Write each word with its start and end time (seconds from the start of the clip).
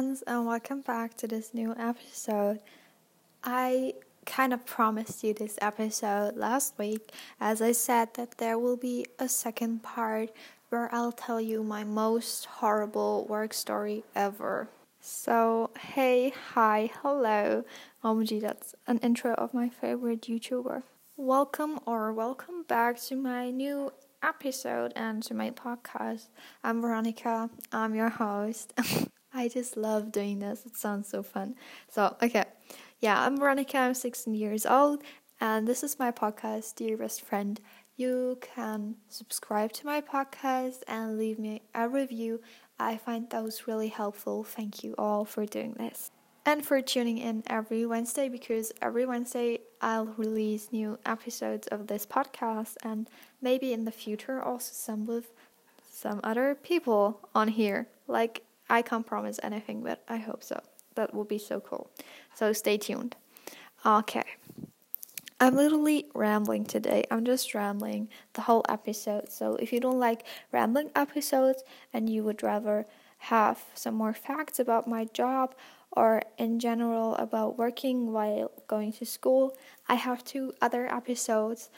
friends, 0.00 0.22
and 0.26 0.46
welcome 0.46 0.80
back 0.80 1.14
to 1.14 1.26
this 1.28 1.52
new 1.52 1.74
episode. 1.78 2.58
I 3.44 3.92
kind 4.24 4.54
of 4.54 4.64
promised 4.64 5.22
you 5.22 5.34
this 5.34 5.58
episode 5.60 6.36
last 6.36 6.78
week, 6.78 7.12
as 7.38 7.60
I 7.60 7.72
said 7.72 8.14
that 8.14 8.38
there 8.38 8.58
will 8.58 8.78
be 8.78 9.04
a 9.18 9.28
second 9.28 9.82
part 9.82 10.30
where 10.70 10.88
I'll 10.90 11.12
tell 11.12 11.38
you 11.38 11.62
my 11.62 11.84
most 11.84 12.46
horrible 12.46 13.26
work 13.28 13.52
story 13.52 14.04
ever. 14.16 14.68
So, 15.02 15.68
hey, 15.78 16.32
hi, 16.54 16.90
hello. 17.02 17.64
OMG, 18.02 18.40
that's 18.40 18.74
an 18.86 19.00
intro 19.00 19.34
of 19.34 19.52
my 19.52 19.68
favorite 19.68 20.22
YouTuber. 20.22 20.82
Welcome 21.18 21.78
or 21.84 22.10
welcome 22.14 22.62
back 22.62 22.98
to 23.02 23.16
my 23.16 23.50
new 23.50 23.92
episode 24.22 24.94
and 24.96 25.22
to 25.24 25.34
my 25.34 25.50
podcast. 25.50 26.28
I'm 26.64 26.80
Veronica, 26.80 27.50
I'm 27.70 27.94
your 27.94 28.08
host. 28.08 28.72
I 29.40 29.48
just 29.48 29.74
love 29.74 30.12
doing 30.12 30.40
this, 30.40 30.66
it 30.66 30.76
sounds 30.76 31.08
so 31.08 31.22
fun. 31.22 31.54
So, 31.88 32.14
okay, 32.22 32.44
yeah, 32.98 33.24
I'm 33.24 33.38
Veronica, 33.38 33.78
I'm 33.78 33.94
16 33.94 34.34
years 34.34 34.66
old, 34.66 35.02
and 35.40 35.66
this 35.66 35.82
is 35.82 35.98
my 35.98 36.10
podcast, 36.10 36.74
Dear 36.74 36.98
Best 36.98 37.22
Friend. 37.22 37.58
You 37.96 38.36
can 38.42 38.96
subscribe 39.08 39.72
to 39.72 39.86
my 39.86 40.02
podcast 40.02 40.82
and 40.86 41.16
leave 41.16 41.38
me 41.38 41.62
a 41.74 41.88
review. 41.88 42.42
I 42.78 42.98
find 42.98 43.30
those 43.30 43.62
really 43.66 43.88
helpful. 43.88 44.44
Thank 44.44 44.84
you 44.84 44.94
all 44.98 45.24
for 45.24 45.46
doing 45.46 45.72
this. 45.72 46.10
And 46.44 46.62
for 46.62 46.82
tuning 46.82 47.16
in 47.16 47.42
every 47.46 47.86
Wednesday 47.86 48.28
because 48.28 48.72
every 48.82 49.06
Wednesday 49.06 49.60
I'll 49.80 50.12
release 50.18 50.70
new 50.70 50.98
episodes 51.06 51.66
of 51.68 51.86
this 51.86 52.04
podcast 52.04 52.76
and 52.82 53.08
maybe 53.40 53.72
in 53.72 53.86
the 53.86 53.90
future 53.90 54.42
also 54.42 54.72
some 54.74 55.06
with 55.06 55.32
some 55.90 56.20
other 56.22 56.54
people 56.54 57.26
on 57.34 57.48
here. 57.48 57.88
Like 58.06 58.42
I 58.70 58.82
can't 58.82 59.06
promise 59.06 59.38
anything, 59.42 59.82
but 59.82 60.02
I 60.08 60.16
hope 60.16 60.42
so. 60.42 60.60
That 60.94 61.12
will 61.12 61.24
be 61.24 61.38
so 61.38 61.60
cool. 61.60 61.90
So 62.34 62.52
stay 62.52 62.78
tuned. 62.78 63.16
Okay. 63.84 64.24
I'm 65.40 65.56
literally 65.56 66.06
rambling 66.14 66.66
today. 66.66 67.04
I'm 67.10 67.24
just 67.24 67.54
rambling 67.54 68.08
the 68.34 68.42
whole 68.42 68.64
episode. 68.68 69.32
So 69.32 69.56
if 69.56 69.72
you 69.72 69.80
don't 69.80 69.98
like 69.98 70.24
rambling 70.52 70.90
episodes 70.94 71.62
and 71.92 72.08
you 72.08 72.22
would 72.24 72.42
rather 72.42 72.86
have 73.24 73.64
some 73.74 73.94
more 73.94 74.12
facts 74.12 74.58
about 74.58 74.86
my 74.86 75.06
job 75.06 75.54
or 75.92 76.22
in 76.38 76.60
general 76.60 77.16
about 77.16 77.58
working 77.58 78.12
while 78.12 78.52
going 78.68 78.92
to 78.92 79.06
school, 79.06 79.56
I 79.88 79.94
have 79.94 80.24
two 80.24 80.52
other 80.60 80.86
episodes. 80.86 81.70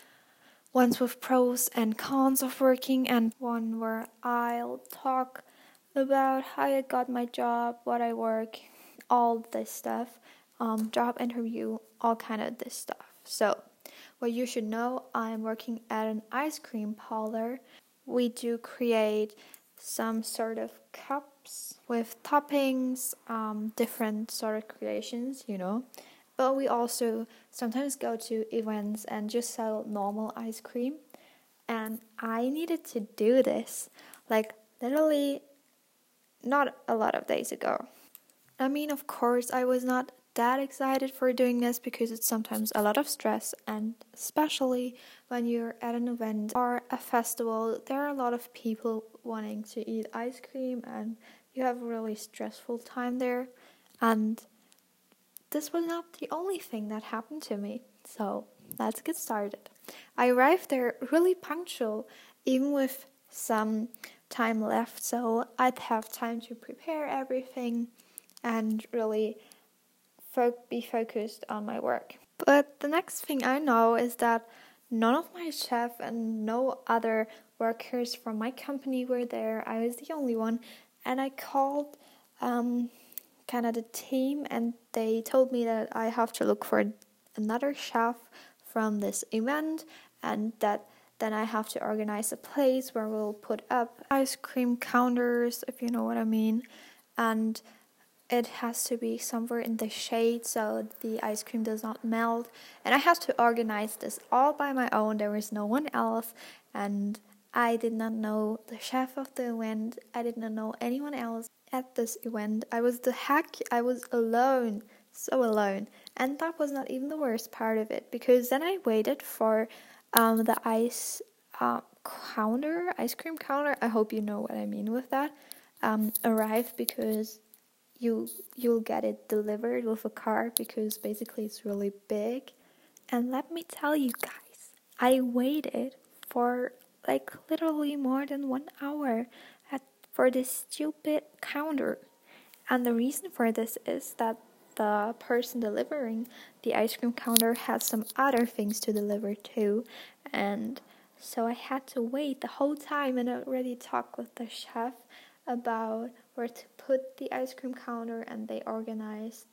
One's 0.72 0.98
with 1.00 1.20
pros 1.20 1.68
and 1.68 1.96
cons 1.96 2.42
of 2.42 2.60
working, 2.60 3.08
and 3.08 3.32
one 3.38 3.78
where 3.78 4.06
I'll 4.22 4.80
talk 4.90 5.44
about 5.94 6.42
how 6.42 6.64
I 6.64 6.82
got 6.82 7.08
my 7.08 7.26
job, 7.26 7.76
what 7.84 8.00
I 8.00 8.12
work, 8.12 8.58
all 9.10 9.46
this 9.52 9.70
stuff, 9.70 10.18
um, 10.60 10.90
job 10.90 11.16
interview, 11.20 11.78
all 12.00 12.16
kind 12.16 12.40
of 12.40 12.58
this 12.58 12.74
stuff. 12.74 13.12
So, 13.24 13.60
what 14.18 14.32
you 14.32 14.46
should 14.46 14.64
know, 14.64 15.04
I'm 15.14 15.42
working 15.42 15.80
at 15.90 16.06
an 16.06 16.22
ice 16.30 16.58
cream 16.58 16.94
parlor. 16.94 17.60
We 18.06 18.28
do 18.28 18.58
create 18.58 19.34
some 19.76 20.22
sort 20.22 20.58
of 20.58 20.70
cups 20.92 21.74
with 21.88 22.22
toppings, 22.22 23.14
um, 23.28 23.72
different 23.74 24.30
sort 24.30 24.56
of 24.56 24.68
creations, 24.68 25.44
you 25.46 25.58
know. 25.58 25.84
But 26.36 26.56
we 26.56 26.68
also 26.68 27.26
sometimes 27.50 27.96
go 27.96 28.16
to 28.16 28.44
events 28.54 29.04
and 29.06 29.28
just 29.28 29.50
sell 29.54 29.84
normal 29.86 30.32
ice 30.36 30.60
cream. 30.60 30.94
And 31.68 32.00
I 32.18 32.48
needed 32.48 32.84
to 32.86 33.00
do 33.00 33.42
this 33.42 33.90
like 34.30 34.54
literally 34.80 35.42
not 36.44 36.76
a 36.88 36.94
lot 36.94 37.14
of 37.14 37.26
days 37.26 37.52
ago. 37.52 37.86
I 38.58 38.68
mean, 38.68 38.90
of 38.90 39.06
course, 39.06 39.50
I 39.50 39.64
was 39.64 39.84
not 39.84 40.12
that 40.34 40.60
excited 40.60 41.10
for 41.10 41.32
doing 41.32 41.60
this 41.60 41.78
because 41.78 42.10
it's 42.10 42.26
sometimes 42.26 42.72
a 42.74 42.82
lot 42.82 42.96
of 42.96 43.08
stress, 43.08 43.54
and 43.66 43.94
especially 44.14 44.96
when 45.28 45.46
you're 45.46 45.74
at 45.82 45.94
an 45.94 46.08
event 46.08 46.52
or 46.54 46.82
a 46.90 46.96
festival, 46.96 47.82
there 47.86 48.00
are 48.02 48.08
a 48.08 48.14
lot 48.14 48.32
of 48.32 48.52
people 48.54 49.04
wanting 49.24 49.62
to 49.62 49.88
eat 49.88 50.06
ice 50.14 50.40
cream, 50.40 50.82
and 50.86 51.16
you 51.54 51.62
have 51.64 51.82
a 51.82 51.84
really 51.84 52.14
stressful 52.14 52.78
time 52.78 53.18
there. 53.18 53.48
And 54.00 54.42
this 55.50 55.72
was 55.72 55.84
not 55.84 56.14
the 56.14 56.28
only 56.30 56.58
thing 56.58 56.88
that 56.88 57.02
happened 57.02 57.42
to 57.42 57.58
me, 57.58 57.82
so 58.04 58.46
let's 58.78 59.02
get 59.02 59.16
started. 59.16 59.68
I 60.16 60.28
arrived 60.28 60.70
there 60.70 60.96
really 61.10 61.34
punctual, 61.34 62.08
even 62.46 62.72
with 62.72 63.04
some 63.28 63.88
time 64.32 64.60
left, 64.60 65.04
so 65.04 65.44
I'd 65.58 65.78
have 65.78 66.10
time 66.10 66.40
to 66.42 66.54
prepare 66.54 67.06
everything 67.06 67.88
and 68.42 68.84
really 68.92 69.36
fo- 70.32 70.56
be 70.68 70.80
focused 70.80 71.44
on 71.48 71.64
my 71.66 71.78
work. 71.78 72.16
But 72.44 72.80
the 72.80 72.88
next 72.88 73.24
thing 73.24 73.44
I 73.44 73.58
know 73.58 73.94
is 73.94 74.16
that 74.16 74.48
none 74.90 75.14
of 75.14 75.32
my 75.32 75.50
chef 75.50 76.00
and 76.00 76.44
no 76.44 76.80
other 76.86 77.28
workers 77.58 78.14
from 78.14 78.38
my 78.38 78.50
company 78.50 79.04
were 79.04 79.24
there. 79.24 79.62
I 79.66 79.84
was 79.84 79.96
the 79.96 80.12
only 80.12 80.34
one, 80.34 80.58
and 81.04 81.20
I 81.20 81.28
called 81.28 81.98
um, 82.40 82.90
kind 83.46 83.66
of 83.66 83.74
the 83.74 83.84
team, 83.92 84.46
and 84.50 84.74
they 84.92 85.22
told 85.22 85.52
me 85.52 85.64
that 85.64 85.88
I 85.92 86.06
have 86.06 86.32
to 86.34 86.44
look 86.44 86.64
for 86.64 86.92
another 87.36 87.74
chef 87.74 88.16
from 88.66 89.00
this 89.00 89.24
event, 89.30 89.84
and 90.22 90.52
that 90.58 90.86
then 91.22 91.32
I 91.32 91.44
have 91.44 91.68
to 91.68 91.80
organize 91.80 92.32
a 92.32 92.36
place 92.36 92.96
where 92.96 93.08
we'll 93.08 93.32
put 93.32 93.62
up 93.70 94.04
ice 94.10 94.34
cream 94.34 94.76
counters, 94.76 95.62
if 95.68 95.80
you 95.80 95.88
know 95.88 96.02
what 96.02 96.16
I 96.16 96.24
mean, 96.24 96.64
and 97.16 97.62
it 98.28 98.48
has 98.60 98.82
to 98.84 98.96
be 98.96 99.18
somewhere 99.18 99.60
in 99.60 99.76
the 99.76 99.88
shade 99.88 100.44
so 100.44 100.88
the 101.00 101.22
ice 101.22 101.44
cream 101.44 101.62
does 101.62 101.84
not 101.84 102.04
melt. 102.04 102.48
And 102.84 102.92
I 102.92 102.98
have 102.98 103.20
to 103.20 103.40
organize 103.40 103.94
this 103.94 104.18
all 104.32 104.52
by 104.52 104.72
my 104.72 104.88
own. 104.90 105.18
There 105.18 105.30
was 105.30 105.52
no 105.52 105.64
one 105.64 105.88
else, 105.94 106.34
and 106.74 107.20
I 107.54 107.76
did 107.76 107.92
not 107.92 108.14
know 108.14 108.58
the 108.66 108.80
chef 108.80 109.16
of 109.16 109.32
the 109.36 109.54
event. 109.54 110.00
I 110.12 110.24
did 110.24 110.36
not 110.36 110.50
know 110.50 110.74
anyone 110.80 111.14
else 111.14 111.46
at 111.70 111.94
this 111.94 112.18
event. 112.24 112.64
I 112.72 112.80
was 112.80 112.98
the 112.98 113.12
heck, 113.12 113.58
I 113.70 113.80
was 113.80 114.04
alone, 114.10 114.82
so 115.12 115.44
alone. 115.44 115.86
And 116.16 116.40
that 116.40 116.58
was 116.58 116.72
not 116.72 116.90
even 116.90 117.06
the 117.10 117.16
worst 117.16 117.52
part 117.52 117.78
of 117.78 117.92
it 117.92 118.10
because 118.10 118.48
then 118.48 118.64
I 118.64 118.78
waited 118.84 119.22
for 119.22 119.68
um, 120.14 120.44
the 120.44 120.56
ice 120.64 121.22
uh, 121.60 121.80
counter, 122.34 122.92
ice 122.98 123.14
cream 123.14 123.38
counter. 123.38 123.76
I 123.80 123.88
hope 123.88 124.12
you 124.12 124.20
know 124.20 124.40
what 124.40 124.52
I 124.52 124.66
mean 124.66 124.92
with 124.92 125.10
that. 125.10 125.32
Um, 125.82 126.12
arrive 126.24 126.74
because 126.76 127.40
you 127.98 128.28
you'll 128.56 128.80
get 128.80 129.04
it 129.04 129.28
delivered 129.28 129.84
with 129.84 130.04
a 130.04 130.10
car 130.10 130.52
because 130.56 130.98
basically 130.98 131.44
it's 131.44 131.64
really 131.64 131.92
big. 132.08 132.52
And 133.08 133.30
let 133.30 133.50
me 133.50 133.62
tell 133.62 133.96
you 133.96 134.10
guys, 134.20 134.70
I 134.98 135.20
waited 135.20 135.96
for 136.28 136.72
like 137.06 137.32
literally 137.50 137.96
more 137.96 138.26
than 138.26 138.48
one 138.48 138.66
hour 138.80 139.26
at 139.70 139.82
for 140.12 140.30
this 140.30 140.50
stupid 140.50 141.24
counter. 141.40 141.98
And 142.70 142.86
the 142.86 142.94
reason 142.94 143.30
for 143.30 143.52
this 143.52 143.76
is 143.86 144.14
that 144.18 144.38
the 144.76 145.14
person 145.18 145.60
delivering 145.60 146.28
the 146.62 146.74
ice 146.74 146.96
cream 146.96 147.12
counter 147.12 147.54
had 147.54 147.82
some 147.82 148.04
other 148.16 148.46
things 148.46 148.80
to 148.80 148.92
deliver 148.92 149.34
too, 149.34 149.84
and 150.32 150.80
so 151.18 151.46
I 151.46 151.52
had 151.52 151.86
to 151.88 152.02
wait 152.02 152.40
the 152.40 152.48
whole 152.48 152.74
time 152.74 153.16
and 153.16 153.28
already 153.28 153.76
talk 153.76 154.18
with 154.18 154.34
the 154.34 154.48
chef 154.48 154.94
about 155.46 156.10
where 156.34 156.48
to 156.48 156.64
put 156.76 157.16
the 157.18 157.30
ice 157.32 157.54
cream 157.54 157.74
counter, 157.74 158.22
and 158.22 158.48
they 158.48 158.62
organized 158.66 159.46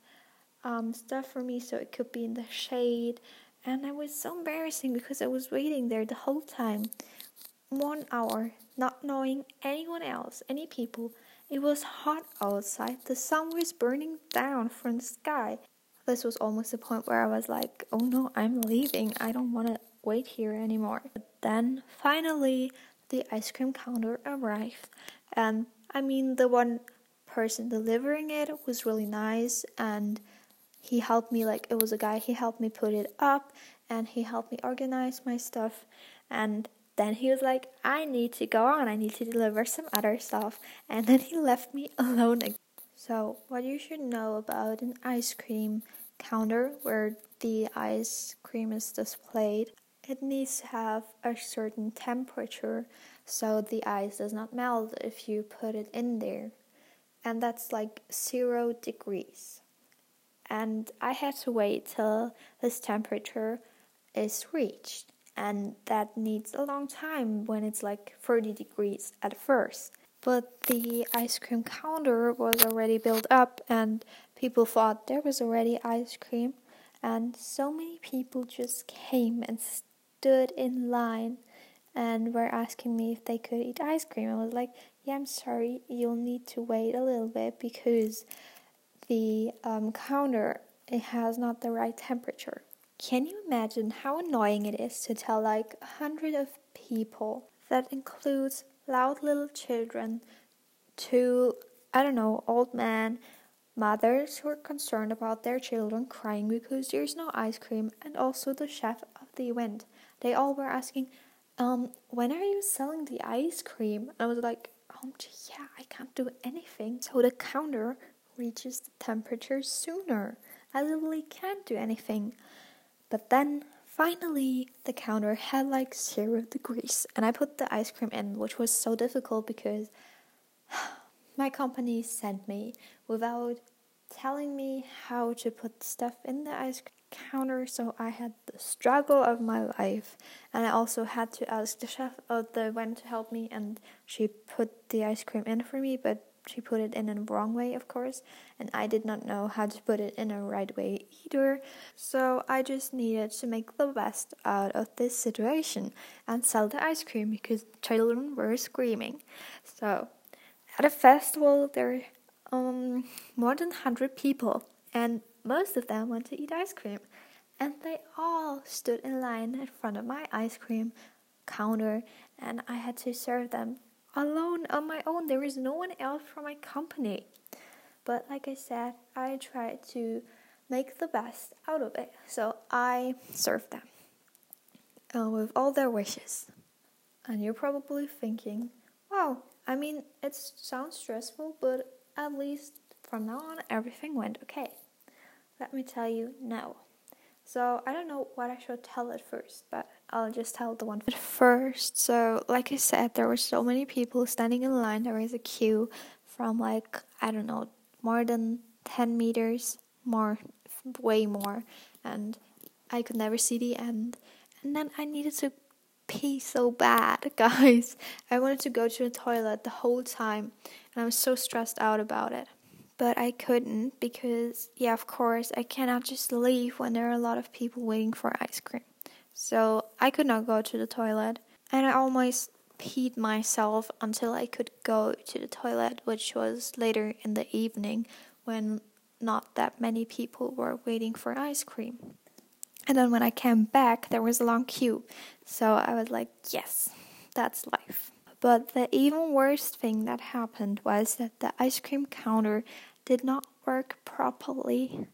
um, 0.64 0.92
stuff 0.92 1.30
for 1.32 1.42
me 1.42 1.60
so 1.60 1.76
it 1.76 1.92
could 1.92 2.12
be 2.12 2.24
in 2.24 2.34
the 2.34 2.44
shade. 2.50 3.20
And 3.64 3.84
it 3.84 3.94
was 3.94 4.14
so 4.14 4.38
embarrassing 4.38 4.92
because 4.92 5.20
I 5.20 5.26
was 5.26 5.50
waiting 5.50 5.88
there 5.88 6.04
the 6.04 6.14
whole 6.14 6.40
time, 6.40 6.86
one 7.68 8.04
hour, 8.10 8.52
not 8.76 9.04
knowing 9.04 9.44
anyone 9.62 10.02
else, 10.02 10.42
any 10.48 10.66
people. 10.66 11.12
It 11.50 11.60
was 11.60 11.82
hot 11.82 12.26
outside. 12.40 12.98
The 13.06 13.16
sun 13.16 13.50
was 13.52 13.72
burning 13.72 14.18
down 14.32 14.68
from 14.68 14.98
the 14.98 15.04
sky. 15.04 15.58
This 16.06 16.22
was 16.22 16.36
almost 16.36 16.70
the 16.70 16.78
point 16.78 17.08
where 17.08 17.24
I 17.24 17.26
was 17.26 17.48
like, 17.48 17.86
oh 17.92 17.98
no, 17.98 18.30
I'm 18.36 18.60
leaving. 18.60 19.12
I 19.20 19.32
don't 19.32 19.52
want 19.52 19.66
to 19.66 19.80
wait 20.04 20.28
here 20.28 20.52
anymore. 20.52 21.02
But 21.12 21.26
then 21.40 21.82
finally, 22.00 22.70
the 23.08 23.24
ice 23.32 23.50
cream 23.50 23.72
counter 23.72 24.20
arrived. 24.24 24.88
And 25.32 25.66
I 25.92 26.00
mean, 26.00 26.36
the 26.36 26.46
one 26.46 26.80
person 27.26 27.68
delivering 27.68 28.30
it 28.30 28.50
was 28.66 28.86
really 28.86 29.06
nice 29.06 29.64
and 29.78 30.20
he 30.80 31.00
helped 31.00 31.30
me 31.30 31.44
like 31.44 31.66
it 31.70 31.80
was 31.80 31.92
a 31.92 31.98
guy 31.98 32.18
he 32.18 32.32
helped 32.32 32.60
me 32.60 32.68
put 32.68 32.92
it 32.92 33.14
up 33.18 33.52
and 33.88 34.08
he 34.08 34.22
helped 34.22 34.50
me 34.50 34.58
organize 34.64 35.20
my 35.24 35.36
stuff 35.36 35.84
and 36.28 36.68
then 36.96 37.14
he 37.14 37.30
was 37.30 37.42
like, 37.42 37.66
I 37.84 38.04
need 38.04 38.32
to 38.34 38.46
go 38.46 38.66
on, 38.66 38.88
I 38.88 38.96
need 38.96 39.14
to 39.14 39.24
deliver 39.24 39.64
some 39.64 39.86
other 39.92 40.18
stuff. 40.18 40.58
And 40.88 41.06
then 41.06 41.20
he 41.20 41.36
left 41.38 41.74
me 41.74 41.90
alone 41.98 42.38
again. 42.42 42.56
So, 42.94 43.38
what 43.48 43.64
you 43.64 43.78
should 43.78 44.00
know 44.00 44.36
about 44.36 44.82
an 44.82 44.94
ice 45.02 45.32
cream 45.34 45.82
counter 46.18 46.72
where 46.82 47.16
the 47.40 47.68
ice 47.74 48.36
cream 48.42 48.72
is 48.72 48.92
displayed, 48.92 49.72
it 50.06 50.22
needs 50.22 50.60
to 50.60 50.66
have 50.68 51.04
a 51.24 51.34
certain 51.36 51.90
temperature 51.92 52.86
so 53.24 53.60
the 53.60 53.84
ice 53.86 54.18
does 54.18 54.32
not 54.32 54.52
melt 54.52 54.94
if 55.00 55.28
you 55.28 55.42
put 55.42 55.74
it 55.74 55.88
in 55.92 56.18
there. 56.18 56.52
and 57.24 57.42
that's 57.42 57.72
like 57.72 58.00
zero 58.12 58.72
degrees. 58.72 59.60
And 60.48 60.90
I 61.00 61.12
had 61.12 61.36
to 61.36 61.52
wait 61.52 61.86
till 61.86 62.34
this 62.60 62.80
temperature 62.80 63.60
is 64.14 64.46
reached, 64.52 65.12
and 65.40 65.74
that 65.86 66.14
needs 66.18 66.52
a 66.52 66.62
long 66.64 66.86
time 66.86 67.46
when 67.46 67.64
it's 67.64 67.82
like 67.82 68.14
30 68.20 68.52
degrees 68.52 69.14
at 69.22 69.34
first. 69.34 69.92
But 70.20 70.60
the 70.64 71.06
ice 71.14 71.38
cream 71.38 71.64
counter 71.64 72.30
was 72.34 72.62
already 72.62 72.98
built 72.98 73.26
up, 73.30 73.62
and 73.66 74.04
people 74.36 74.66
thought 74.66 75.06
there 75.06 75.22
was 75.22 75.40
already 75.40 75.78
ice 75.82 76.18
cream, 76.18 76.52
and 77.02 77.34
so 77.34 77.72
many 77.72 77.98
people 78.02 78.44
just 78.44 78.86
came 78.86 79.42
and 79.48 79.58
stood 79.58 80.52
in 80.58 80.90
line 80.90 81.38
and 81.94 82.34
were 82.34 82.54
asking 82.54 82.98
me 82.98 83.12
if 83.12 83.24
they 83.24 83.38
could 83.38 83.62
eat 83.62 83.80
ice 83.80 84.04
cream. 84.04 84.28
I 84.28 84.34
was 84.34 84.52
like, 84.52 84.70
yeah, 85.04 85.14
I'm 85.14 85.24
sorry, 85.24 85.80
you'll 85.88 86.16
need 86.16 86.46
to 86.48 86.60
wait 86.60 86.94
a 86.94 87.02
little 87.02 87.28
bit 87.28 87.58
because 87.58 88.26
the 89.08 89.52
um, 89.64 89.90
counter 89.90 90.60
it 90.86 91.00
has 91.00 91.38
not 91.38 91.62
the 91.62 91.70
right 91.70 91.96
temperature. 91.96 92.62
Can 93.00 93.24
you 93.24 93.42
imagine 93.46 93.90
how 93.90 94.18
annoying 94.18 94.66
it 94.66 94.78
is 94.78 95.00
to 95.04 95.14
tell 95.14 95.40
like 95.40 95.74
a 95.80 95.86
hundred 95.86 96.34
of 96.34 96.48
people 96.74 97.48
that 97.70 97.90
includes 97.90 98.64
loud 98.86 99.22
little 99.22 99.48
children 99.48 100.20
to 100.96 101.54
I 101.94 102.02
don't 102.02 102.14
know 102.14 102.44
old 102.46 102.74
men, 102.74 103.18
mothers 103.74 104.38
who 104.38 104.50
are 104.50 104.56
concerned 104.56 105.12
about 105.12 105.44
their 105.44 105.58
children 105.58 106.04
crying 106.06 106.46
because 106.46 106.88
there's 106.88 107.16
no 107.16 107.30
ice 107.32 107.58
cream, 107.58 107.90
and 108.02 108.18
also 108.18 108.52
the 108.52 108.68
chef 108.68 109.02
of 109.20 109.28
the 109.34 109.48
event. 109.48 109.86
They 110.20 110.34
all 110.34 110.54
were 110.54 110.68
asking, 110.68 111.06
um, 111.56 111.92
when 112.10 112.30
are 112.30 112.44
you 112.44 112.60
selling 112.60 113.06
the 113.06 113.22
ice 113.22 113.62
cream? 113.62 114.10
And 114.10 114.20
I 114.20 114.26
was 114.26 114.38
like, 114.40 114.68
um, 115.02 115.14
yeah, 115.48 115.68
I 115.78 115.84
can't 115.84 116.14
do 116.14 116.28
anything. 116.44 117.00
So 117.00 117.22
the 117.22 117.30
counter 117.30 117.96
reaches 118.36 118.80
the 118.80 118.90
temperature 118.98 119.62
sooner. 119.62 120.36
I 120.74 120.82
literally 120.82 121.22
can't 121.22 121.64
do 121.64 121.76
anything. 121.76 122.34
But 123.10 123.30
then 123.30 123.64
finally 123.84 124.68
the 124.84 124.92
counter 124.92 125.34
had 125.34 125.66
like 125.66 125.94
zero 125.94 126.42
degrees 126.42 127.06
and 127.14 127.26
I 127.26 127.32
put 127.32 127.58
the 127.58 127.72
ice 127.74 127.90
cream 127.90 128.10
in, 128.12 128.38
which 128.38 128.58
was 128.58 128.72
so 128.72 128.94
difficult 128.94 129.46
because 129.46 129.90
my 131.36 131.50
company 131.50 132.02
sent 132.02 132.48
me 132.48 132.74
without 133.06 133.58
telling 134.10 134.56
me 134.56 134.84
how 135.06 135.32
to 135.32 135.50
put 135.50 135.82
stuff 135.82 136.16
in 136.24 136.44
the 136.44 136.52
ice 136.52 136.82
counter, 137.10 137.66
so 137.66 137.94
I 137.98 138.10
had 138.10 138.34
the 138.46 138.58
struggle 138.58 139.22
of 139.22 139.40
my 139.40 139.66
life. 139.78 140.16
And 140.52 140.66
I 140.66 140.70
also 140.70 141.04
had 141.04 141.32
to 141.34 141.50
ask 141.52 141.78
the 141.78 141.86
chef 141.86 142.12
of 142.28 142.52
the 142.52 142.68
event 142.68 142.98
to 142.98 143.08
help 143.08 143.32
me, 143.32 143.48
and 143.50 143.80
she 144.04 144.28
put 144.28 144.88
the 144.90 145.04
ice 145.04 145.24
cream 145.24 145.44
in 145.46 145.62
for 145.62 145.80
me, 145.80 145.96
but 145.96 146.29
she 146.46 146.60
put 146.60 146.80
it 146.80 146.94
in 146.94 147.08
a 147.08 147.20
wrong 147.20 147.54
way, 147.54 147.74
of 147.74 147.86
course, 147.86 148.22
and 148.58 148.70
I 148.72 148.86
did 148.86 149.04
not 149.04 149.26
know 149.26 149.48
how 149.48 149.66
to 149.66 149.82
put 149.82 150.00
it 150.00 150.14
in 150.16 150.30
a 150.30 150.42
right 150.42 150.74
way 150.76 151.06
either. 151.24 151.60
So 151.96 152.44
I 152.48 152.62
just 152.62 152.92
needed 152.92 153.30
to 153.32 153.46
make 153.46 153.76
the 153.76 153.88
best 153.88 154.34
out 154.44 154.72
of 154.72 154.88
this 154.96 155.16
situation 155.16 155.92
and 156.26 156.44
sell 156.44 156.68
the 156.68 156.82
ice 156.82 157.04
cream 157.04 157.30
because 157.30 157.66
children 157.82 158.34
were 158.34 158.56
screaming. 158.56 159.22
So 159.64 160.08
at 160.78 160.84
a 160.84 160.90
festival, 160.90 161.70
there 161.72 162.02
are 162.52 162.58
um, 162.58 163.04
more 163.36 163.54
than 163.54 163.68
100 163.68 164.16
people, 164.16 164.64
and 164.92 165.20
most 165.44 165.76
of 165.76 165.86
them 165.86 166.08
went 166.08 166.26
to 166.26 166.40
eat 166.40 166.52
ice 166.52 166.72
cream, 166.72 167.00
and 167.58 167.74
they 167.82 167.98
all 168.16 168.62
stood 168.64 169.00
in 169.00 169.20
line 169.20 169.54
in 169.54 169.66
front 169.66 169.96
of 169.96 170.04
my 170.04 170.26
ice 170.32 170.56
cream 170.56 170.92
counter, 171.46 172.02
and 172.38 172.62
I 172.66 172.76
had 172.76 172.96
to 172.98 173.12
serve 173.12 173.50
them 173.50 173.76
alone 174.14 174.66
on 174.70 174.86
my 174.86 175.02
own. 175.06 175.26
There 175.26 175.42
is 175.42 175.56
no 175.56 175.72
one 175.72 175.92
else 175.98 176.22
from 176.32 176.44
my 176.44 176.54
company. 176.54 177.26
But 178.04 178.26
like 178.30 178.48
I 178.48 178.54
said, 178.54 178.94
I 179.14 179.36
tried 179.36 179.82
to 179.90 180.22
make 180.68 180.98
the 180.98 181.08
best 181.08 181.52
out 181.68 181.82
of 181.82 181.94
it, 181.96 182.12
so 182.26 182.56
I 182.70 183.14
served 183.32 183.70
them 183.70 183.82
uh, 185.14 185.28
with 185.28 185.52
all 185.54 185.72
their 185.72 185.90
wishes. 185.90 186.46
And 187.26 187.42
you're 187.44 187.54
probably 187.54 188.06
thinking, 188.06 188.70
wow, 189.10 189.42
I 189.66 189.76
mean, 189.76 190.04
it 190.22 190.34
sounds 190.34 190.96
stressful, 190.96 191.56
but 191.60 192.00
at 192.16 192.32
least 192.32 192.74
from 193.02 193.26
now 193.26 193.38
on, 193.38 193.58
everything 193.68 194.14
went 194.14 194.38
okay. 194.42 194.70
Let 195.58 195.74
me 195.74 195.82
tell 195.82 196.08
you 196.08 196.34
no. 196.40 196.76
So 197.52 197.82
I 197.84 197.92
don't 197.92 198.06
know 198.06 198.28
what 198.36 198.48
I 198.48 198.58
should 198.64 198.84
tell 198.84 199.10
at 199.10 199.28
first, 199.28 199.64
but 199.72 199.88
I'll 200.10 200.30
just 200.30 200.54
tell 200.54 200.76
the 200.76 200.84
one 200.84 201.00
first. 201.18 201.98
So, 201.98 202.44
like 202.46 202.70
I 202.70 202.76
said, 202.76 203.14
there 203.14 203.26
were 203.26 203.36
so 203.36 203.64
many 203.64 203.84
people 203.84 204.24
standing 204.26 204.62
in 204.62 204.80
line. 204.80 205.02
There 205.02 205.14
was 205.14 205.34
a 205.34 205.38
queue 205.38 205.90
from 206.24 206.60
like, 206.60 207.02
I 207.20 207.32
don't 207.32 207.46
know, 207.46 207.68
more 208.02 208.24
than 208.24 208.60
10 208.84 209.16
meters, 209.16 209.78
more, 210.04 210.38
way 211.00 211.26
more. 211.26 211.64
And 212.04 212.38
I 212.88 213.02
could 213.02 213.16
never 213.16 213.36
see 213.36 213.58
the 213.58 213.74
end. 213.74 214.16
And 214.62 214.76
then 214.76 214.92
I 214.96 215.04
needed 215.04 215.36
to 215.38 215.50
pee 216.06 216.38
so 216.38 216.70
bad, 216.70 217.32
guys. 217.36 217.96
I 218.30 218.38
wanted 218.38 218.60
to 218.60 218.70
go 218.70 218.86
to 218.86 219.02
the 219.02 219.10
toilet 219.10 219.64
the 219.64 219.70
whole 219.70 220.04
time. 220.04 220.52
And 220.94 221.02
I 221.02 221.04
was 221.04 221.18
so 221.18 221.34
stressed 221.34 221.80
out 221.80 221.98
about 221.98 222.32
it 222.32 222.46
but 223.00 223.16
I 223.16 223.30
couldn't 223.30 223.98
because, 223.98 224.68
yeah, 224.76 224.92
of 224.92 225.06
course, 225.06 225.50
I 225.56 225.62
cannot 225.62 226.04
just 226.04 226.32
leave 226.32 226.78
when 226.78 226.92
there 226.92 227.08
are 227.08 227.12
a 227.12 227.18
lot 227.18 227.38
of 227.38 227.50
people 227.50 227.82
waiting 227.82 228.12
for 228.12 228.36
ice 228.42 228.60
cream. 228.60 228.82
So 229.32 229.86
I 229.98 230.10
could 230.10 230.26
not 230.26 230.46
go 230.46 230.60
to 230.60 230.76
the 230.76 230.86
toilet, 230.86 231.38
and 231.72 231.86
I 231.86 231.92
almost 231.92 232.50
peed 232.78 233.16
myself 233.16 233.90
until 234.02 234.34
I 234.34 234.44
could 234.44 234.70
go 234.84 235.14
to 235.28 235.38
the 235.38 235.46
toilet, 235.46 236.02
which 236.04 236.34
was 236.34 236.72
later 236.76 237.14
in 237.22 237.32
the 237.32 237.46
evening 237.56 238.06
when 238.44 238.82
not 239.18 239.54
that 239.54 239.80
many 239.80 240.04
people 240.04 240.50
were 240.54 240.78
waiting 240.84 241.14
for 241.14 241.38
ice 241.38 241.64
cream. 241.64 242.16
And 242.86 242.98
then 242.98 243.10
when 243.10 243.22
I 243.22 243.30
came 243.30 243.64
back, 243.64 244.10
there 244.10 244.20
was 244.20 244.40
a 244.40 244.44
long 244.44 244.66
queue. 244.66 245.04
So 245.46 245.72
I 245.72 245.94
was 245.94 246.10
like, 246.10 246.28
yes, 246.50 246.90
that's 247.34 247.66
life. 247.66 248.12
But 248.40 248.72
the 248.72 248.88
even 248.90 249.32
worst 249.32 249.76
thing 249.76 250.06
that 250.06 250.32
happened 250.32 250.80
was 250.82 251.16
that 251.16 251.40
the 251.40 251.52
ice 251.58 251.78
cream 251.78 252.06
counter 252.06 252.64
did 253.04 253.24
not 253.24 253.46
work 253.66 253.98
properly. 254.04 255.06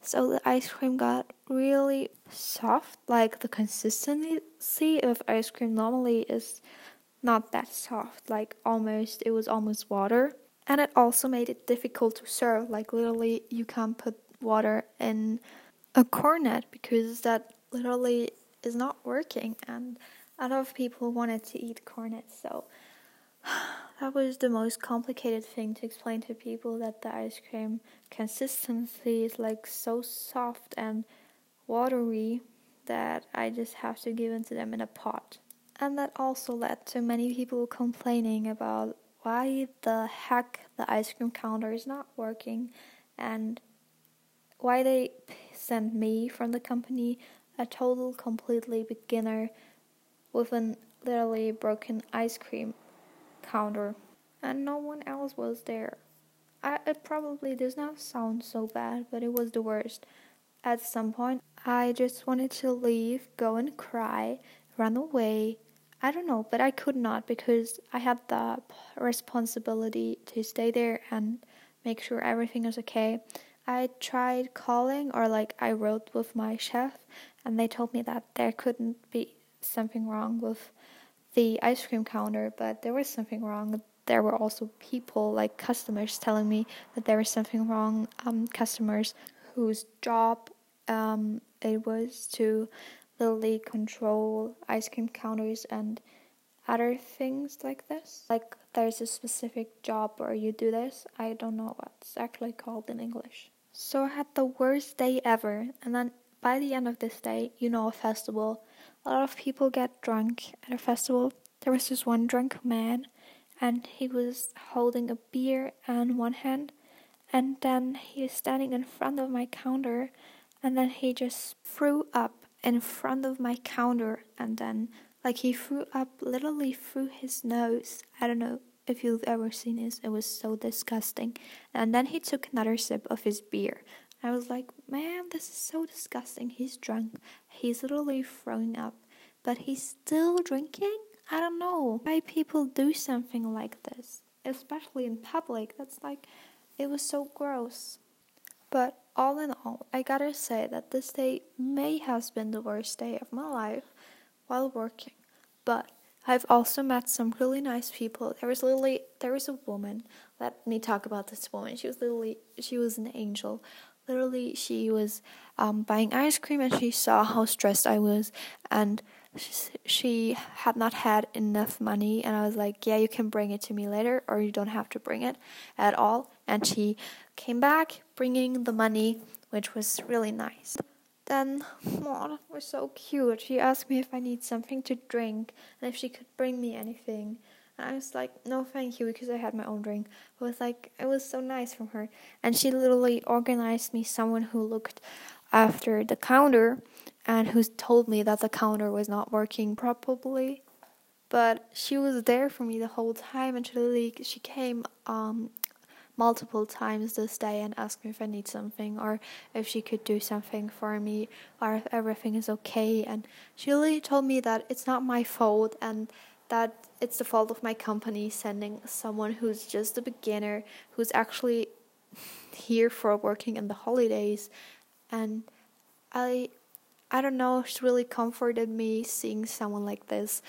So 0.00 0.28
the 0.28 0.48
ice 0.48 0.68
cream 0.68 0.96
got 0.96 1.32
really 1.48 2.10
soft. 2.30 2.98
Like 3.08 3.40
the 3.40 3.48
consistency 3.48 5.02
of 5.02 5.22
ice 5.26 5.50
cream 5.50 5.74
normally 5.74 6.20
is 6.22 6.60
not 7.22 7.52
that 7.52 7.72
soft. 7.72 8.28
Like 8.28 8.56
almost, 8.64 9.22
it 9.24 9.30
was 9.30 9.48
almost 9.48 9.90
water. 9.90 10.32
And 10.66 10.80
it 10.80 10.90
also 10.94 11.28
made 11.28 11.48
it 11.48 11.66
difficult 11.66 12.16
to 12.16 12.26
serve. 12.26 12.70
Like 12.70 12.92
literally, 12.92 13.42
you 13.50 13.64
can't 13.64 13.96
put 13.96 14.18
water 14.40 14.84
in 15.00 15.40
a 15.94 16.04
cornet 16.04 16.66
because 16.70 17.22
that 17.22 17.54
literally 17.72 18.30
is 18.62 18.74
not 18.74 18.96
working. 19.04 19.56
And 19.66 19.98
a 20.38 20.48
lot 20.48 20.60
of 20.60 20.74
people 20.74 21.12
wanted 21.12 21.44
to 21.44 21.58
eat 21.58 21.84
cornets. 21.84 22.40
So 22.40 22.64
that 24.00 24.14
was 24.14 24.38
the 24.38 24.48
most 24.48 24.80
complicated 24.80 25.44
thing 25.44 25.74
to 25.74 25.86
explain 25.86 26.20
to 26.22 26.34
people 26.34 26.78
that 26.78 27.02
the 27.02 27.14
ice 27.14 27.40
cream 27.48 27.80
consistency 28.10 29.24
is 29.24 29.38
like 29.38 29.66
so 29.66 30.02
soft 30.02 30.74
and 30.76 31.04
watery 31.66 32.40
that 32.86 33.24
I 33.34 33.50
just 33.50 33.74
have 33.74 34.00
to 34.02 34.12
give 34.12 34.32
it 34.32 34.46
to 34.48 34.54
them 34.54 34.74
in 34.74 34.80
a 34.80 34.86
pot. 34.86 35.38
And 35.80 35.98
that 35.98 36.12
also 36.16 36.54
led 36.54 36.86
to 36.86 37.00
many 37.00 37.34
people 37.34 37.66
complaining 37.66 38.46
about 38.46 38.96
why 39.22 39.68
the 39.82 40.06
heck 40.06 40.60
the 40.76 40.90
ice 40.90 41.12
cream 41.12 41.30
counter 41.30 41.72
is 41.72 41.86
not 41.86 42.06
working 42.16 42.70
and 43.16 43.60
why 44.58 44.82
they 44.82 45.10
sent 45.52 45.94
me 45.94 46.28
from 46.28 46.52
the 46.52 46.60
company, 46.60 47.18
a 47.58 47.66
total 47.66 48.12
completely 48.12 48.82
beginner 48.82 49.50
with 50.32 50.52
an 50.52 50.76
literally 51.04 51.52
broken 51.52 52.02
ice 52.12 52.38
cream 52.38 52.74
counter, 53.44 53.94
and 54.42 54.64
no 54.64 54.76
one 54.76 55.02
else 55.06 55.36
was 55.36 55.62
there. 55.62 55.98
I, 56.62 56.78
it 56.86 57.04
probably 57.04 57.54
does 57.54 57.76
not 57.76 58.00
sound 58.00 58.42
so 58.42 58.66
bad, 58.66 59.06
but 59.10 59.22
it 59.22 59.32
was 59.32 59.52
the 59.52 59.62
worst. 59.62 60.06
At 60.64 60.80
some 60.80 61.12
point, 61.12 61.42
I 61.66 61.92
just 61.92 62.26
wanted 62.26 62.50
to 62.52 62.72
leave, 62.72 63.28
go 63.36 63.56
and 63.56 63.76
cry, 63.76 64.40
run 64.78 64.96
away. 64.96 65.58
I 66.02 66.10
don't 66.10 66.26
know, 66.26 66.46
but 66.50 66.60
I 66.60 66.70
could 66.70 66.96
not 66.96 67.26
because 67.26 67.80
I 67.92 67.98
had 67.98 68.18
the 68.28 68.58
responsibility 68.98 70.18
to 70.26 70.42
stay 70.42 70.70
there 70.70 71.00
and 71.10 71.38
make 71.84 72.02
sure 72.02 72.20
everything 72.20 72.64
is 72.64 72.78
okay. 72.78 73.20
I 73.66 73.90
tried 74.00 74.54
calling 74.54 75.10
or 75.12 75.28
like 75.28 75.54
I 75.58 75.72
wrote 75.72 76.10
with 76.12 76.34
my 76.36 76.56
chef 76.56 76.98
and 77.44 77.58
they 77.58 77.68
told 77.68 77.92
me 77.92 78.02
that 78.02 78.24
there 78.34 78.52
couldn't 78.52 79.10
be 79.10 79.34
something 79.60 80.06
wrong 80.06 80.40
with 80.40 80.70
the 81.34 81.60
ice 81.62 81.86
cream 81.86 82.04
counter, 82.04 82.52
but 82.56 82.82
there 82.82 82.92
was 82.92 83.08
something 83.08 83.44
wrong. 83.44 83.80
There 84.06 84.22
were 84.22 84.34
also 84.34 84.70
people, 84.78 85.32
like 85.32 85.56
customers, 85.56 86.18
telling 86.18 86.48
me 86.48 86.66
that 86.94 87.04
there 87.04 87.16
was 87.16 87.30
something 87.30 87.66
wrong. 87.68 88.08
Um, 88.24 88.46
customers 88.46 89.14
whose 89.54 89.86
job 90.02 90.50
um, 90.88 91.40
it 91.62 91.86
was 91.86 92.26
to 92.32 92.68
literally 93.18 93.58
control 93.58 94.56
ice 94.68 94.88
cream 94.88 95.08
counters 95.08 95.64
and 95.66 96.00
other 96.66 96.96
things 96.96 97.58
like 97.62 97.88
this. 97.88 98.24
Like 98.28 98.56
there's 98.74 99.00
a 99.00 99.06
specific 99.06 99.82
job 99.82 100.12
where 100.16 100.34
you 100.34 100.52
do 100.52 100.70
this. 100.70 101.06
I 101.18 101.34
don't 101.34 101.56
know 101.56 101.74
what's 101.78 102.16
actually 102.16 102.52
called 102.52 102.90
in 102.90 103.00
English. 103.00 103.50
So 103.72 104.04
I 104.04 104.08
had 104.08 104.26
the 104.34 104.44
worst 104.44 104.98
day 104.98 105.20
ever, 105.24 105.68
and 105.82 105.94
then 105.94 106.12
by 106.40 106.58
the 106.58 106.74
end 106.74 106.86
of 106.86 106.98
this 107.00 107.20
day, 107.20 107.52
you 107.58 107.68
know, 107.70 107.88
a 107.88 107.92
festival, 107.92 108.62
a 109.04 109.10
lot 109.10 109.22
of 109.22 109.36
people 109.36 109.70
get 109.70 110.00
drunk 110.00 110.54
at 110.66 110.74
a 110.74 110.78
festival. 110.78 111.32
There 111.60 111.72
was 111.72 111.88
this 111.88 112.06
one 112.06 112.26
drunk 112.26 112.64
man, 112.64 113.06
and 113.60 113.86
he 113.86 114.08
was 114.08 114.48
holding 114.70 115.10
a 115.10 115.18
beer 115.32 115.72
in 115.86 116.16
one 116.16 116.32
hand, 116.32 116.72
and 117.32 117.56
then 117.60 117.94
he 117.94 118.22
was 118.22 118.32
standing 118.32 118.72
in 118.72 118.84
front 118.84 119.20
of 119.20 119.30
my 119.30 119.46
counter, 119.46 120.10
and 120.62 120.76
then 120.76 120.90
he 120.90 121.12
just 121.12 121.56
threw 121.64 122.06
up 122.14 122.46
in 122.62 122.80
front 122.80 123.26
of 123.26 123.38
my 123.38 123.56
counter, 123.56 124.24
and 124.38 124.56
then 124.56 124.88
like 125.22 125.38
he 125.38 125.52
threw 125.52 125.86
up 125.92 126.08
literally 126.20 126.72
through 126.72 127.08
his 127.08 127.44
nose. 127.44 128.02
I 128.20 128.26
don't 128.26 128.38
know 128.38 128.60
if 128.86 129.02
you've 129.02 129.24
ever 129.24 129.50
seen 129.50 129.76
this, 129.76 130.00
it 130.02 130.10
was 130.10 130.26
so 130.26 130.56
disgusting. 130.56 131.36
And 131.72 131.94
then 131.94 132.06
he 132.06 132.20
took 132.20 132.48
another 132.52 132.76
sip 132.76 133.06
of 133.08 133.22
his 133.22 133.40
beer. 133.40 133.82
I 134.24 134.30
was 134.30 134.48
like, 134.48 134.70
man, 134.90 135.24
this 135.30 135.50
is 135.50 135.54
so 135.54 135.84
disgusting. 135.84 136.48
He's 136.48 136.78
drunk. 136.78 137.16
He's 137.46 137.82
literally 137.82 138.22
throwing 138.22 138.78
up. 138.78 138.94
But 139.42 139.58
he's 139.58 139.82
still 139.86 140.38
drinking? 140.38 140.96
I 141.30 141.40
don't 141.40 141.58
know 141.58 142.00
why 142.02 142.20
people 142.20 142.64
do 142.64 142.94
something 142.94 143.52
like 143.52 143.82
this, 143.82 144.22
especially 144.44 145.04
in 145.04 145.18
public. 145.18 145.76
That's 145.76 146.02
like, 146.02 146.26
it 146.78 146.88
was 146.88 147.02
so 147.02 147.28
gross. 147.34 147.98
But 148.70 148.98
all 149.14 149.38
in 149.38 149.52
all, 149.64 149.86
I 149.92 150.02
gotta 150.02 150.32
say 150.32 150.66
that 150.70 150.90
this 150.90 151.12
day 151.12 151.42
may 151.58 151.98
have 151.98 152.34
been 152.34 152.50
the 152.50 152.62
worst 152.62 152.98
day 152.98 153.18
of 153.20 153.30
my 153.30 153.46
life 153.46 153.92
while 154.46 154.70
working. 154.70 155.12
But 155.66 155.92
I've 156.26 156.46
also 156.48 156.82
met 156.82 157.08
some 157.08 157.34
really 157.38 157.60
nice 157.60 157.92
people. 157.94 158.34
There 158.40 158.48
was 158.48 158.62
literally 158.62 159.00
there 159.20 159.32
was 159.32 159.48
a 159.48 159.58
woman. 159.66 160.04
Let 160.40 160.66
me 160.66 160.78
talk 160.78 161.04
about 161.04 161.28
this 161.28 161.52
woman. 161.52 161.76
She 161.76 161.86
was 161.86 162.00
literally 162.00 162.38
she 162.58 162.78
was 162.78 162.96
an 162.96 163.10
angel. 163.14 163.62
Literally, 164.06 164.54
she 164.54 164.90
was 164.90 165.22
um, 165.56 165.82
buying 165.82 166.12
ice 166.12 166.38
cream 166.38 166.60
and 166.60 166.74
she 166.74 166.90
saw 166.90 167.24
how 167.24 167.44
stressed 167.44 167.86
I 167.86 167.98
was, 167.98 168.32
and 168.70 169.02
she, 169.86 170.36
had 170.36 170.76
not 170.76 170.94
had 170.94 171.26
enough 171.34 171.80
money. 171.80 172.24
And 172.24 172.36
I 172.36 172.42
was 172.42 172.56
like, 172.56 172.86
"Yeah, 172.86 172.96
you 172.96 173.08
can 173.08 173.28
bring 173.28 173.50
it 173.50 173.62
to 173.62 173.74
me 173.74 173.88
later, 173.88 174.22
or 174.28 174.40
you 174.40 174.52
don't 174.52 174.68
have 174.68 174.88
to 174.90 174.98
bring 174.98 175.22
it 175.22 175.36
at 175.78 175.94
all." 175.94 176.30
And 176.46 176.66
she 176.66 176.96
came 177.36 177.60
back 177.60 178.02
bringing 178.14 178.64
the 178.64 178.72
money, 178.72 179.22
which 179.50 179.74
was 179.74 180.00
really 180.06 180.32
nice. 180.32 180.76
Then, 181.26 181.64
oh, 182.04 182.28
that 182.28 182.40
was 182.50 182.66
so 182.66 182.88
cute. 182.94 183.40
She 183.40 183.58
asked 183.58 183.88
me 183.88 183.98
if 183.98 184.12
I 184.12 184.20
need 184.20 184.44
something 184.44 184.82
to 184.82 184.96
drink 185.08 185.54
and 185.80 185.88
if 185.88 185.96
she 185.96 186.10
could 186.10 186.26
bring 186.36 186.60
me 186.60 186.76
anything. 186.76 187.38
And 187.78 187.90
I 187.90 187.94
was 187.94 188.14
like, 188.14 188.32
no, 188.46 188.64
thank 188.64 189.00
you, 189.00 189.06
because 189.06 189.28
I 189.28 189.36
had 189.36 189.54
my 189.54 189.64
own 189.64 189.82
drink. 189.82 190.06
It 190.40 190.44
was 190.44 190.60
like, 190.60 190.92
it 190.98 191.06
was 191.06 191.28
so 191.28 191.40
nice 191.40 191.74
from 191.74 191.88
her. 191.88 192.08
And 192.42 192.56
she 192.56 192.70
literally 192.70 193.22
organized 193.24 193.92
me 193.92 194.04
someone 194.04 194.42
who 194.42 194.62
looked 194.62 195.00
after 195.52 196.04
the 196.04 196.16
counter 196.16 196.82
and 197.26 197.48
who 197.48 197.62
told 197.64 198.08
me 198.08 198.22
that 198.22 198.40
the 198.40 198.48
counter 198.48 198.90
was 198.90 199.08
not 199.08 199.32
working 199.32 199.74
properly. 199.76 200.62
But 201.30 201.68
she 201.72 201.98
was 201.98 202.22
there 202.24 202.48
for 202.48 202.62
me 202.64 202.78
the 202.78 202.86
whole 202.86 203.14
time, 203.14 203.56
and 203.56 203.66
she 203.66 203.74
literally 203.74 204.14
she 204.22 204.38
came 204.40 204.84
um 205.06 205.50
multiple 206.16 206.64
times 206.64 207.14
this 207.14 207.36
day 207.38 207.60
and 207.60 207.74
asked 207.76 208.04
me 208.04 208.10
if 208.10 208.22
I 208.22 208.26
need 208.26 208.46
something 208.46 208.98
or 208.98 209.18
if 209.52 209.66
she 209.66 209.82
could 209.82 210.04
do 210.04 210.20
something 210.20 210.68
for 210.68 211.00
me 211.00 211.28
or 211.60 211.74
if 211.74 211.88
everything 211.90 212.36
is 212.36 212.48
okay. 212.48 213.02
And 213.02 213.26
she 213.56 213.72
really 213.72 214.00
told 214.00 214.24
me 214.24 214.38
that 214.40 214.64
it's 214.68 214.86
not 214.86 215.02
my 215.02 215.24
fault 215.24 215.74
and 215.82 216.08
that 216.48 216.88
it's 217.00 217.18
the 217.18 217.24
fault 217.24 217.50
of 217.50 217.62
my 217.62 217.74
company 217.74 218.30
sending 218.30 218.80
someone 218.84 219.32
who's 219.32 219.66
just 219.66 219.98
a 219.98 220.02
beginner 220.02 220.64
who's 220.92 221.10
actually 221.14 221.68
here 222.52 222.90
for 222.90 223.16
working 223.16 223.56
in 223.56 223.68
the 223.68 223.74
holidays 223.74 224.50
and 225.10 225.42
I 226.12 226.50
I 227.10 227.20
don't 227.20 227.36
know, 227.36 227.60
it's 227.60 227.82
really 227.82 228.02
comforted 228.02 228.68
me 228.68 229.04
seeing 229.04 229.46
someone 229.46 229.84
like 229.84 230.08
this 230.08 230.42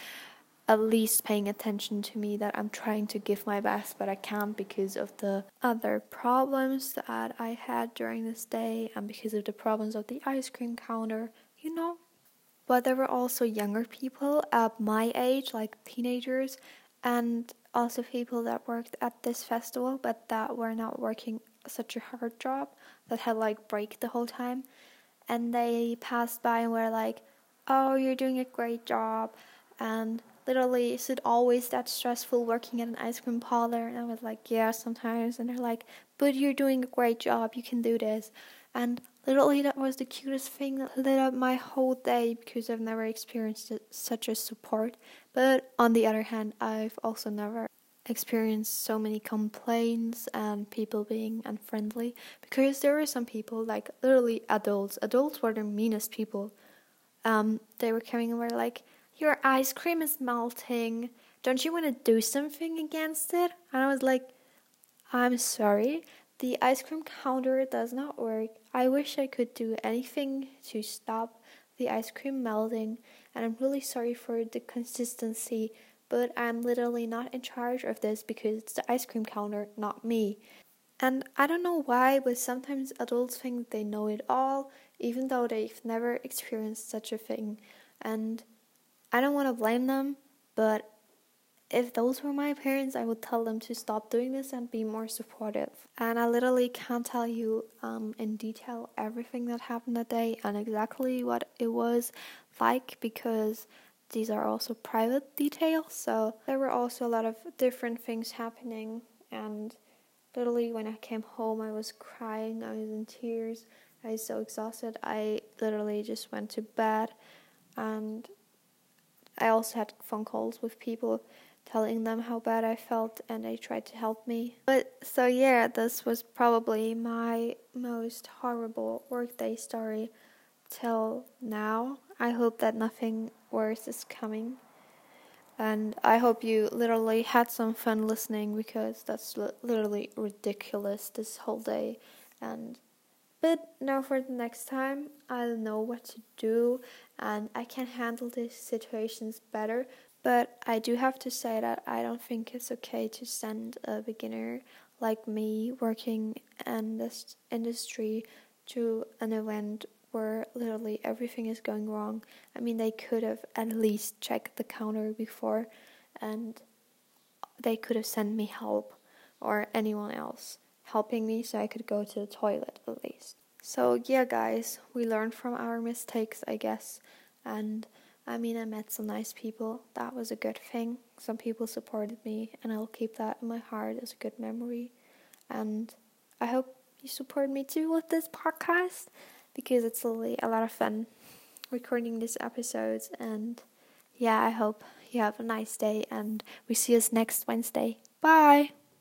at 0.68 0.80
least 0.80 1.24
paying 1.24 1.48
attention 1.48 2.02
to 2.02 2.18
me 2.18 2.38
that 2.38 2.58
I'm 2.58 2.70
trying 2.70 3.06
to 3.08 3.20
give 3.20 3.46
my 3.46 3.62
best, 3.62 4.00
but 4.00 4.10
I 4.10 4.16
can't 4.16 4.58
because 4.58 4.98
of 4.98 5.16
the 5.18 5.44
other 5.62 6.00
problems 6.00 6.94
that 6.94 7.36
I 7.38 7.50
had 7.50 7.94
during 7.94 8.26
this 8.26 8.46
day 8.46 8.92
and 8.96 9.08
because 9.08 9.34
of 9.36 9.46
the 9.46 9.54
problems 9.54 9.96
of 9.96 10.08
the 10.08 10.22
ice 10.26 10.50
cream 10.50 10.76
counter, 10.76 11.30
you 11.60 11.74
know. 11.74 11.98
But 12.68 12.84
there 12.84 12.96
were 12.96 13.10
also 13.10 13.46
younger 13.46 13.86
people 13.86 14.44
at 14.52 14.80
my 14.80 15.12
age, 15.16 15.54
like 15.54 15.84
teenagers, 15.86 16.58
and 17.04 17.52
also 17.74 18.02
people 18.02 18.44
that 18.44 18.68
worked 18.68 18.96
at 19.02 19.22
this 19.24 19.44
festival 19.44 20.00
but 20.02 20.28
that 20.30 20.58
were 20.58 20.74
not 20.74 21.00
working 21.00 21.42
such 21.68 21.96
a 21.96 22.00
hard 22.00 22.40
job 22.40 22.70
that 23.10 23.20
had 23.20 23.38
like 23.38 23.68
break 23.68 24.00
the 24.00 24.08
whole 24.10 24.26
time. 24.26 24.64
And 25.28 25.54
they 25.54 25.98
passed 26.00 26.42
by 26.42 26.60
and 26.60 26.72
were 26.72 26.90
like, 26.90 27.22
Oh, 27.68 27.96
you're 27.96 28.16
doing 28.16 28.40
a 28.40 28.46
great 28.46 28.86
job 28.86 29.32
and 29.80 30.22
literally 30.48 30.94
is 30.94 31.10
it 31.10 31.20
always 31.26 31.70
that 31.70 31.90
stressful 31.90 32.46
working 32.46 32.82
at 32.82 32.88
an 32.88 32.96
ice 32.98 33.20
cream 33.20 33.40
parlor 33.40 33.88
and 33.88 33.98
i 33.98 34.04
was 34.04 34.22
like 34.22 34.50
yeah 34.50 34.72
sometimes 34.72 35.40
and 35.40 35.50
they're 35.50 35.58
like 35.58 35.86
but 36.18 36.36
you're 36.36 36.54
doing 36.54 36.84
a 36.84 36.88
great 36.88 37.20
job 37.20 37.52
you 37.56 37.64
can 37.64 37.82
do 37.82 37.98
this 37.98 38.32
and 38.74 39.02
literally 39.28 39.62
that 39.62 39.78
was 39.78 39.96
the 39.96 40.06
cutest 40.06 40.50
thing 40.50 40.76
that 40.76 40.98
lit 40.98 41.20
up 41.20 41.34
my 41.34 41.56
whole 41.56 41.96
day 41.96 42.36
because 42.40 42.70
i've 42.70 42.80
never 42.80 43.06
experienced 43.06 43.72
such 43.90 44.28
a 44.28 44.36
support 44.36 44.98
but 45.34 45.72
on 45.78 45.94
the 45.94 46.06
other 46.06 46.24
hand 46.24 46.54
i've 46.62 46.98
also 47.04 47.30
never 47.30 47.68
experienced 48.08 48.84
so 48.84 49.00
many 49.00 49.20
complaints 49.20 50.28
and 50.34 50.70
people 50.70 51.04
being 51.04 51.42
unfriendly 51.44 52.14
because 52.42 52.80
there 52.82 52.94
were 52.94 53.06
some 53.06 53.26
people 53.26 53.64
like 53.64 53.90
literally 54.04 54.42
adults 54.48 55.00
adults 55.02 55.42
were 55.42 55.54
the 55.54 55.64
meanest 55.64 56.12
people 56.12 56.54
um 57.24 57.60
they 57.80 57.92
were 57.92 58.02
coming 58.02 58.30
and 58.30 58.40
were 58.40 58.50
like 58.50 58.84
your 59.18 59.38
ice 59.44 59.72
cream 59.72 60.02
is 60.02 60.20
melting. 60.20 61.10
Don't 61.42 61.64
you 61.64 61.72
want 61.72 61.86
to 61.86 62.12
do 62.12 62.22
something 62.22 62.80
against 62.80 63.34
it? 63.34 63.52
And 63.72 63.82
I 63.82 63.88
was 63.88 64.02
like, 64.02 64.24
I'm 65.14 65.38
sorry. 65.38 66.04
The 66.40 66.58
ice 66.62 66.84
cream 66.84 67.04
counter 67.04 67.66
does 67.66 67.94
not 67.94 68.20
work. 68.20 68.50
I 68.74 68.90
wish 68.90 69.18
I 69.18 69.28
could 69.28 69.54
do 69.54 69.78
anything 69.84 70.50
to 70.66 70.82
stop 70.82 71.42
the 71.78 71.90
ice 71.90 72.12
cream 72.12 72.44
melting. 72.44 72.98
And 73.34 73.46
I'm 73.46 73.56
really 73.60 73.82
sorry 73.82 74.14
for 74.14 74.44
the 74.44 74.60
consistency, 74.60 75.72
but 76.10 76.32
I'm 76.36 76.62
literally 76.62 77.08
not 77.08 77.34
in 77.34 77.42
charge 77.42 77.84
of 77.84 78.02
this 78.02 78.22
because 78.22 78.58
it's 78.58 78.74
the 78.74 78.92
ice 78.92 79.06
cream 79.06 79.26
counter, 79.26 79.70
not 79.78 80.04
me. 80.04 80.40
And 81.00 81.24
I 81.38 81.48
don't 81.48 81.64
know 81.64 81.82
why, 81.82 82.20
but 82.20 82.38
sometimes 82.38 82.94
adults 83.00 83.38
think 83.38 83.70
they 83.70 83.84
know 83.84 84.08
it 84.08 84.22
all, 84.30 84.72
even 85.00 85.28
though 85.28 85.48
they've 85.48 85.80
never 85.84 86.16
experienced 86.24 86.90
such 86.90 87.12
a 87.12 87.18
thing. 87.18 87.60
And 88.02 88.44
I 89.12 89.22
don't 89.22 89.34
want 89.34 89.48
to 89.48 89.54
blame 89.54 89.88
them, 89.88 90.18
but 90.56 90.90
if 91.72 91.94
those 91.94 92.22
were 92.22 92.32
my 92.32 92.54
parents, 92.54 92.96
I 92.96 93.06
would 93.06 93.22
tell 93.22 93.44
them 93.44 93.60
to 93.62 93.74
stop 93.74 94.10
doing 94.10 94.34
this 94.34 94.54
and 94.54 94.70
be 94.70 94.84
more 94.84 95.08
supportive. 95.08 95.72
And 95.98 96.20
I 96.20 96.28
literally 96.28 96.70
can't 96.70 97.06
tell 97.06 97.26
you 97.26 97.66
um, 97.82 98.14
in 98.20 98.36
detail 98.36 98.92
everything 98.98 99.46
that 99.46 99.62
happened 99.62 99.98
that 99.98 100.10
day 100.10 100.40
and 100.44 100.56
exactly 100.56 101.24
what 101.24 101.50
it 101.60 101.68
was 101.68 102.12
like 102.60 102.98
because 103.02 103.68
these 104.12 104.30
are 104.30 104.46
also 104.46 104.76
private 104.76 105.36
details. 105.36 105.94
So 105.94 106.36
there 106.46 106.60
were 106.60 106.70
also 106.70 107.06
a 107.06 107.10
lot 107.10 107.26
of 107.26 107.36
different 107.58 108.00
things 108.00 108.32
happening. 108.32 109.02
And 109.32 109.76
literally, 110.36 110.72
when 110.72 110.88
I 110.88 110.94
came 110.98 111.24
home, 111.24 111.62
I 111.62 111.72
was 111.72 111.92
crying, 111.92 112.64
I 112.64 112.74
was 112.74 112.90
in 112.90 113.06
tears, 113.06 113.66
I 114.04 114.12
was 114.12 114.26
so 114.26 114.40
exhausted. 114.40 114.98
I 115.02 115.42
literally 115.60 116.04
just 116.04 116.32
went 116.32 116.52
to 116.52 116.62
bed 116.62 117.10
and 117.76 118.28
I 119.38 119.50
also 119.50 119.80
had 119.80 119.94
phone 120.02 120.26
calls 120.26 120.62
with 120.62 120.80
people 120.80 121.24
telling 121.66 122.04
them 122.04 122.22
how 122.22 122.40
bad 122.40 122.64
I 122.64 122.76
felt 122.76 123.22
and 123.28 123.44
they 123.44 123.58
tried 123.58 123.86
to 123.88 123.98
help 123.98 124.28
me. 124.28 124.58
But 124.66 124.94
so 125.04 125.26
yeah, 125.26 125.68
this 125.68 126.06
was 126.06 126.24
probably 126.24 126.94
my 126.94 127.56
most 127.74 128.28
horrible 128.28 129.06
workday 129.10 129.56
story 129.56 130.12
till 130.70 131.26
now. 131.42 132.00
I 132.20 132.32
hope 132.32 132.60
that 132.60 132.76
nothing 132.76 133.32
worse 133.52 133.88
is 133.88 134.06
coming. 134.08 134.58
And 135.58 135.96
I 136.04 136.18
hope 136.18 136.44
you 136.44 136.70
literally 136.72 137.22
had 137.22 137.50
some 137.50 137.74
fun 137.74 138.08
listening 138.08 138.56
because 138.56 139.04
that's 139.04 139.38
li- 139.38 139.52
literally 139.62 140.12
ridiculous 140.18 141.10
this 141.10 141.38
whole 141.38 141.60
day. 141.60 142.00
And 142.42 142.78
but 143.42 143.76
now 143.80 144.02
for 144.02 144.22
the 144.22 144.32
next 144.32 144.66
time, 144.66 145.10
I'll 145.30 145.56
know 145.56 145.80
what 145.80 146.04
to 146.06 146.22
do 146.36 146.82
and 147.20 147.50
I 147.54 147.64
can 147.64 147.86
handle 147.86 148.30
these 148.30 148.56
situations 148.56 149.40
better. 149.52 149.88
But 150.26 150.58
I 150.66 150.80
do 150.80 150.96
have 150.96 151.20
to 151.20 151.30
say 151.30 151.60
that 151.62 151.84
I 151.86 152.02
don't 152.02 152.20
think 152.20 152.56
it's 152.56 152.72
okay 152.72 153.08
to 153.10 153.28
send 153.28 153.78
a 153.84 154.02
beginner 154.02 154.64
like 155.00 155.28
me 155.28 155.74
working 155.80 156.34
in 156.66 156.98
this 156.98 157.36
industry 157.52 158.26
to 158.74 159.06
an 159.22 159.34
event 159.34 159.86
where 160.10 160.48
literally 160.56 161.00
everything 161.04 161.46
is 161.46 161.60
going 161.60 161.88
wrong. 161.88 162.24
I 162.58 162.60
mean, 162.60 162.78
they 162.78 162.90
could 162.90 163.22
have 163.22 163.46
at 163.56 163.70
least 163.70 164.20
checked 164.20 164.56
the 164.56 164.64
counter 164.64 165.14
before 165.14 165.68
and 166.20 166.60
they 167.62 167.78
could 167.78 167.96
have 167.96 168.08
sent 168.08 168.34
me 168.34 168.48
help 168.48 168.96
or 169.40 169.68
anyone 169.76 170.12
else 170.12 170.58
helping 170.86 171.28
me 171.28 171.44
so 171.44 171.60
I 171.60 171.68
could 171.68 171.86
go 171.86 172.04
to 172.04 172.20
the 172.22 172.26
toilet 172.26 172.80
at 172.88 173.04
least. 173.04 173.36
So, 173.62 174.02
yeah, 174.04 174.26
guys, 174.26 174.80
we 174.92 175.06
learned 175.06 175.36
from 175.36 175.54
our 175.54 175.80
mistakes, 175.80 176.44
I 176.48 176.56
guess. 176.56 177.00
And 177.46 177.86
I 178.28 178.38
mean, 178.38 178.58
I 178.58 178.66
met 178.66 178.92
some 178.92 179.06
nice 179.08 179.34
people. 179.34 179.84
That 179.94 180.16
was 180.16 180.32
a 180.32 180.36
good 180.36 180.58
thing. 180.58 180.98
Some 181.20 181.38
people 181.38 181.68
supported 181.68 182.18
me, 182.26 182.52
and 182.64 182.74
I'll 182.74 182.88
keep 182.88 183.18
that 183.18 183.38
in 183.42 183.48
my 183.48 183.60
heart 183.60 183.98
as 184.02 184.14
a 184.14 184.16
good 184.16 184.40
memory. 184.40 184.92
And 185.50 185.94
I 186.42 186.48
hope 186.48 186.76
you 187.02 187.10
support 187.10 187.50
me 187.50 187.64
too 187.64 187.92
with 187.92 188.10
this 188.10 188.28
podcast 188.28 189.08
because 189.54 189.84
it's 189.84 190.04
really 190.04 190.38
a 190.42 190.50
lot 190.50 190.64
of 190.64 190.72
fun 190.72 191.06
recording 191.70 192.20
these 192.20 192.38
episodes. 192.40 193.12
And 193.20 193.62
yeah, 194.16 194.42
I 194.42 194.50
hope 194.50 194.84
you 195.12 195.22
have 195.22 195.40
a 195.40 195.44
nice 195.44 195.78
day, 195.78 196.06
and 196.10 196.44
we 196.68 196.76
see 196.76 196.96
us 196.96 197.14
next 197.14 197.48
Wednesday. 197.48 197.98
Bye. 198.22 198.72